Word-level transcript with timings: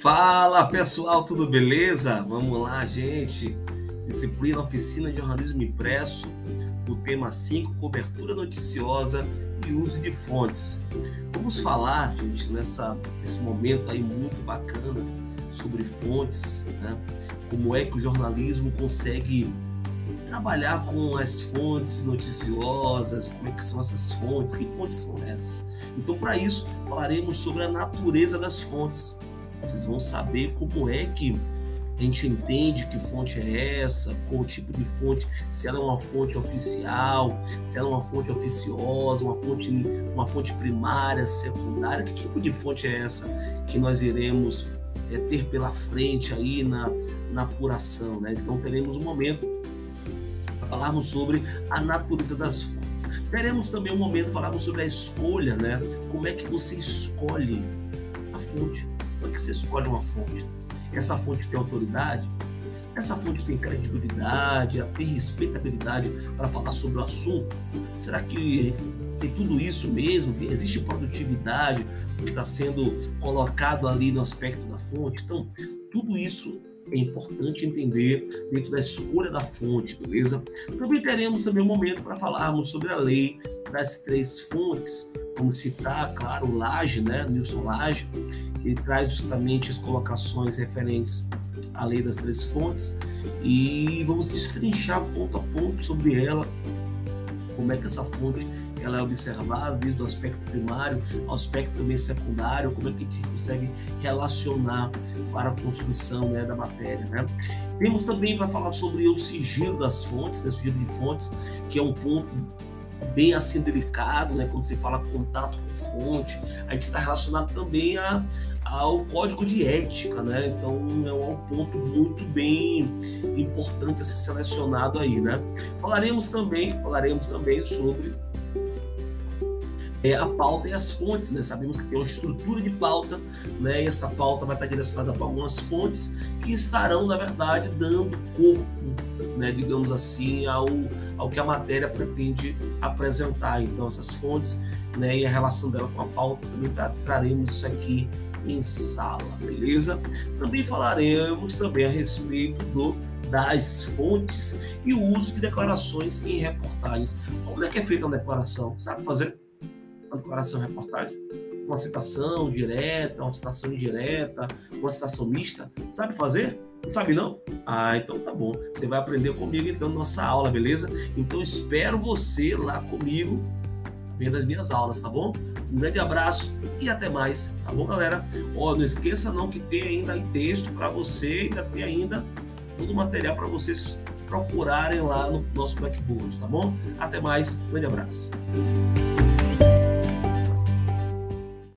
Fala 0.00 0.64
pessoal, 0.64 1.24
tudo 1.24 1.46
beleza? 1.46 2.24
Vamos 2.26 2.58
lá, 2.58 2.86
gente. 2.86 3.54
Disciplina 4.06 4.62
Oficina 4.62 5.12
de 5.12 5.18
Jornalismo 5.18 5.62
Impresso, 5.62 6.26
o 6.88 6.96
tema 6.96 7.30
5, 7.30 7.74
cobertura 7.74 8.34
noticiosa 8.34 9.26
e 9.68 9.72
uso 9.74 9.98
de 9.98 10.10
fontes. 10.10 10.80
Vamos 11.34 11.58
falar, 11.58 12.16
gente, 12.16 12.50
nessa, 12.50 12.96
nesse 13.20 13.40
momento 13.40 13.90
aí 13.90 14.02
muito 14.02 14.42
bacana 14.42 15.04
sobre 15.52 15.84
fontes, 15.84 16.66
né? 16.80 16.96
Como 17.50 17.76
é 17.76 17.84
que 17.84 17.98
o 17.98 18.00
jornalismo 18.00 18.72
consegue 18.72 19.52
trabalhar 20.28 20.82
com 20.86 21.18
as 21.18 21.42
fontes 21.42 22.06
noticiosas, 22.06 23.28
como 23.28 23.48
é 23.48 23.52
que 23.52 23.62
são 23.62 23.80
essas 23.80 24.12
fontes, 24.12 24.56
que 24.56 24.64
fontes 24.78 24.96
são 24.96 25.22
essas. 25.24 25.62
Então, 25.98 26.16
para 26.16 26.38
isso, 26.38 26.66
falaremos 26.88 27.36
sobre 27.36 27.64
a 27.64 27.68
natureza 27.68 28.38
das 28.38 28.62
fontes. 28.62 29.18
Vocês 29.62 29.84
vão 29.84 30.00
saber 30.00 30.54
como 30.58 30.88
é 30.88 31.06
que 31.06 31.38
a 32.00 32.02
gente 32.02 32.26
entende 32.26 32.86
que 32.86 32.98
fonte 32.98 33.38
é 33.38 33.82
essa, 33.82 34.16
qual 34.30 34.42
tipo 34.42 34.72
de 34.72 34.84
fonte, 34.98 35.28
se 35.50 35.68
ela 35.68 35.78
é 35.78 35.82
uma 35.82 36.00
fonte 36.00 36.38
oficial, 36.38 37.38
se 37.66 37.76
ela 37.76 37.90
é 37.90 37.92
uma 37.92 38.02
fonte 38.04 38.32
oficiosa, 38.32 39.22
uma 39.22 39.34
fonte, 39.34 39.70
uma 40.14 40.26
fonte 40.26 40.54
primária, 40.54 41.26
secundária, 41.26 42.02
que 42.02 42.14
tipo 42.14 42.40
de 42.40 42.50
fonte 42.50 42.86
é 42.86 43.00
essa 43.00 43.28
que 43.66 43.78
nós 43.78 44.00
iremos 44.00 44.66
é, 45.12 45.18
ter 45.18 45.44
pela 45.44 45.68
frente 45.68 46.32
aí 46.32 46.64
na, 46.64 46.90
na 47.32 47.42
apuração, 47.42 48.18
né? 48.18 48.32
Então 48.32 48.56
teremos 48.62 48.96
um 48.96 49.02
momento 49.02 49.46
para 50.58 50.68
falarmos 50.68 51.10
sobre 51.10 51.42
a 51.68 51.82
natureza 51.82 52.34
das 52.34 52.62
fontes. 52.62 53.04
Teremos 53.30 53.68
também 53.68 53.92
um 53.92 53.98
momento 53.98 54.26
para 54.26 54.34
falarmos 54.34 54.62
sobre 54.62 54.82
a 54.82 54.86
escolha, 54.86 55.54
né? 55.54 55.78
Como 56.10 56.26
é 56.26 56.32
que 56.32 56.48
você 56.48 56.76
escolhe 56.76 57.62
a 58.32 58.38
fonte? 58.38 58.86
Como 59.20 59.30
é 59.30 59.34
que 59.34 59.40
você 59.40 59.50
escolhe 59.50 59.86
uma 59.86 60.02
fonte? 60.02 60.46
Essa 60.94 61.16
fonte 61.18 61.46
tem 61.46 61.58
autoridade? 61.58 62.26
Essa 62.96 63.14
fonte 63.16 63.44
tem 63.44 63.56
credibilidade, 63.56 64.82
tem 64.96 65.06
respeitabilidade 65.06 66.10
para 66.36 66.48
falar 66.48 66.72
sobre 66.72 66.98
o 66.98 67.04
assunto? 67.04 67.54
Será 67.98 68.22
que 68.22 68.74
tem 69.20 69.30
tudo 69.30 69.60
isso 69.60 69.88
mesmo? 69.88 70.34
Existe 70.42 70.80
produtividade 70.80 71.86
que 72.16 72.30
está 72.30 72.44
sendo 72.44 73.10
colocado 73.20 73.86
ali 73.86 74.10
no 74.10 74.22
aspecto 74.22 74.66
da 74.66 74.78
fonte? 74.78 75.22
Então, 75.22 75.46
tudo 75.92 76.16
isso 76.16 76.62
é 76.90 76.96
importante 76.96 77.64
entender 77.64 78.26
dentro 78.50 78.70
da 78.70 78.80
escolha 78.80 79.30
da 79.30 79.40
fonte, 79.40 79.96
beleza? 79.96 80.42
Também 80.78 81.00
teremos 81.02 81.44
também 81.44 81.62
um 81.62 81.66
momento 81.66 82.02
para 82.02 82.16
falarmos 82.16 82.70
sobre 82.70 82.88
a 82.88 82.96
lei 82.96 83.38
das 83.70 84.02
três 84.02 84.40
fontes, 84.40 85.12
Vamos 85.40 85.56
citar, 85.56 86.12
claro, 86.12 86.48
o 86.48 86.54
Lage, 86.54 87.00
né, 87.00 87.26
Nilson 87.26 87.62
Lage, 87.62 88.06
que 88.60 88.74
traz 88.74 89.14
justamente 89.14 89.70
as 89.70 89.78
colocações 89.78 90.58
referentes 90.58 91.30
à 91.72 91.86
lei 91.86 92.02
das 92.02 92.16
três 92.16 92.44
fontes 92.44 92.98
e 93.42 94.04
vamos 94.06 94.28
destrinchar 94.28 95.00
ponto 95.14 95.38
a 95.38 95.40
ponto 95.40 95.82
sobre 95.82 96.22
ela, 96.22 96.46
como 97.56 97.72
é 97.72 97.76
que 97.78 97.86
essa 97.86 98.04
fonte 98.04 98.46
ela 98.82 98.98
é 98.98 99.02
observada 99.02 99.76
desde 99.76 100.02
o 100.02 100.06
aspecto 100.06 100.38
primário 100.50 101.02
ao 101.26 101.34
aspecto 101.34 101.74
também 101.78 101.96
secundário, 101.96 102.72
como 102.72 102.90
é 102.90 102.92
que 102.92 102.98
a 102.98 103.10
gente 103.10 103.26
consegue 103.28 103.70
relacionar 104.02 104.90
para 105.32 105.48
a 105.48 105.52
construção 105.52 106.28
né, 106.28 106.44
da 106.44 106.54
matéria. 106.54 107.06
Né? 107.06 107.24
Temos 107.78 108.04
também 108.04 108.36
para 108.36 108.46
falar 108.46 108.72
sobre 108.72 109.08
o 109.08 109.18
sigilo 109.18 109.78
das 109.78 110.04
fontes, 110.04 110.44
né, 110.44 110.50
sigilo 110.50 110.78
de 110.78 110.84
fontes, 110.98 111.30
que 111.70 111.78
é 111.78 111.82
um 111.82 111.94
ponto 111.94 112.28
bem 113.14 113.34
assim 113.34 113.60
delicado, 113.60 114.34
né? 114.34 114.48
Quando 114.50 114.64
você 114.64 114.76
fala 114.76 114.98
contato 114.98 115.58
com 115.58 116.00
fonte, 116.00 116.40
a 116.68 116.74
gente 116.74 116.82
está 116.82 116.98
relacionado 116.98 117.52
também 117.52 117.98
a, 117.98 118.24
ao 118.64 119.04
código 119.06 119.44
de 119.44 119.66
ética, 119.66 120.22
né? 120.22 120.48
Então 120.48 120.72
é 121.06 121.12
um 121.12 121.36
ponto 121.48 121.76
muito 121.78 122.24
bem 122.24 122.82
importante 123.36 124.02
a 124.02 124.04
ser 124.04 124.16
selecionado 124.16 124.98
aí, 124.98 125.20
né? 125.20 125.38
Falaremos 125.80 126.28
também, 126.28 126.80
falaremos 126.82 127.26
também 127.26 127.64
sobre 127.64 128.12
é, 130.02 130.14
a 130.14 130.26
pauta 130.26 130.68
e 130.68 130.72
as 130.72 130.92
fontes, 130.92 131.30
né? 131.30 131.42
Sabemos 131.44 131.76
que 131.76 131.84
tem 131.84 131.98
uma 131.98 132.06
estrutura 132.06 132.60
de 132.60 132.70
pauta, 132.70 133.20
né? 133.60 133.84
E 133.84 133.86
essa 133.86 134.08
pauta 134.08 134.46
vai 134.46 134.56
estar 134.56 134.66
direcionada 134.66 135.12
para 135.12 135.24
algumas 135.24 135.58
fontes 135.58 136.16
que 136.40 136.52
estarão, 136.52 137.06
na 137.06 137.16
verdade, 137.16 137.68
dando 137.70 138.16
corpo, 138.34 138.66
né? 139.36 139.52
Digamos 139.52 139.92
assim, 139.92 140.46
ao, 140.46 140.66
ao 141.18 141.28
que 141.28 141.38
a 141.38 141.44
matéria 141.44 141.88
pretende 141.88 142.56
apresentar. 142.80 143.62
Então, 143.62 143.86
essas 143.86 144.14
fontes, 144.14 144.58
né? 144.96 145.18
E 145.18 145.26
a 145.26 145.30
relação 145.30 145.70
dela 145.70 145.88
com 145.94 146.02
a 146.02 146.06
pauta 146.06 146.46
também 146.48 146.70
tá, 146.72 146.92
traremos 147.04 147.50
isso 147.50 147.66
aqui 147.66 148.08
em 148.46 148.62
sala, 148.62 149.22
beleza? 149.38 150.00
Também 150.38 150.64
falaremos 150.64 151.54
também 151.54 151.84
a 151.84 151.88
respeito 151.88 152.64
do 152.66 152.96
das 153.30 153.84
fontes 153.84 154.58
e 154.84 154.92
o 154.92 155.00
uso 155.00 155.32
de 155.32 155.40
declarações 155.40 156.24
em 156.24 156.38
reportagens. 156.38 157.14
Como 157.44 157.62
é 157.62 157.68
que 157.68 157.78
é 157.78 157.86
feita 157.86 158.04
uma 158.04 158.16
declaração? 158.16 158.76
Sabe 158.76 159.04
fazer? 159.04 159.38
Uma 160.10 160.18
declaração 160.18 160.60
reportagem? 160.60 161.16
Uma 161.66 161.78
citação 161.78 162.50
direta, 162.50 163.22
uma 163.22 163.32
citação 163.32 163.72
indireta, 163.72 164.48
uma 164.74 164.92
citação 164.92 165.26
mista? 165.26 165.70
Sabe 165.92 166.14
fazer? 166.14 166.60
Não 166.82 166.90
sabe 166.90 167.14
não? 167.14 167.38
Ah, 167.66 167.96
então 167.96 168.18
tá 168.18 168.34
bom. 168.34 168.52
Você 168.74 168.86
vai 168.86 168.98
aprender 168.98 169.34
comigo 169.34 169.68
então 169.68 169.88
nossa 169.88 170.22
aula, 170.22 170.50
beleza? 170.50 170.90
Então 171.16 171.40
espero 171.40 171.98
você 171.98 172.56
lá 172.56 172.80
comigo 172.82 173.40
vendo 174.18 174.36
as 174.36 174.44
minhas 174.44 174.70
aulas, 174.70 175.00
tá 175.00 175.08
bom? 175.08 175.32
Um 175.72 175.78
grande 175.78 175.98
abraço 175.98 176.52
e 176.78 176.90
até 176.90 177.08
mais, 177.08 177.54
tá 177.64 177.72
bom, 177.72 177.86
galera? 177.86 178.24
Ó, 178.54 178.74
não 178.74 178.84
esqueça 178.84 179.32
não 179.32 179.48
que 179.48 179.58
tem 179.58 179.82
ainda 179.82 180.20
texto 180.32 180.70
para 180.72 180.90
você, 180.90 181.48
ainda 181.50 181.62
tem 181.64 181.82
ainda 181.82 182.24
todo 182.76 182.90
o 182.92 182.94
material 182.94 183.34
para 183.34 183.46
vocês 183.46 183.96
procurarem 184.26 185.00
lá 185.00 185.30
no 185.30 185.44
nosso 185.54 185.74
Blackboard, 185.76 186.36
tá 186.36 186.46
bom? 186.46 186.74
Até 186.98 187.18
mais, 187.18 187.62
grande 187.70 187.86
abraço. 187.86 188.30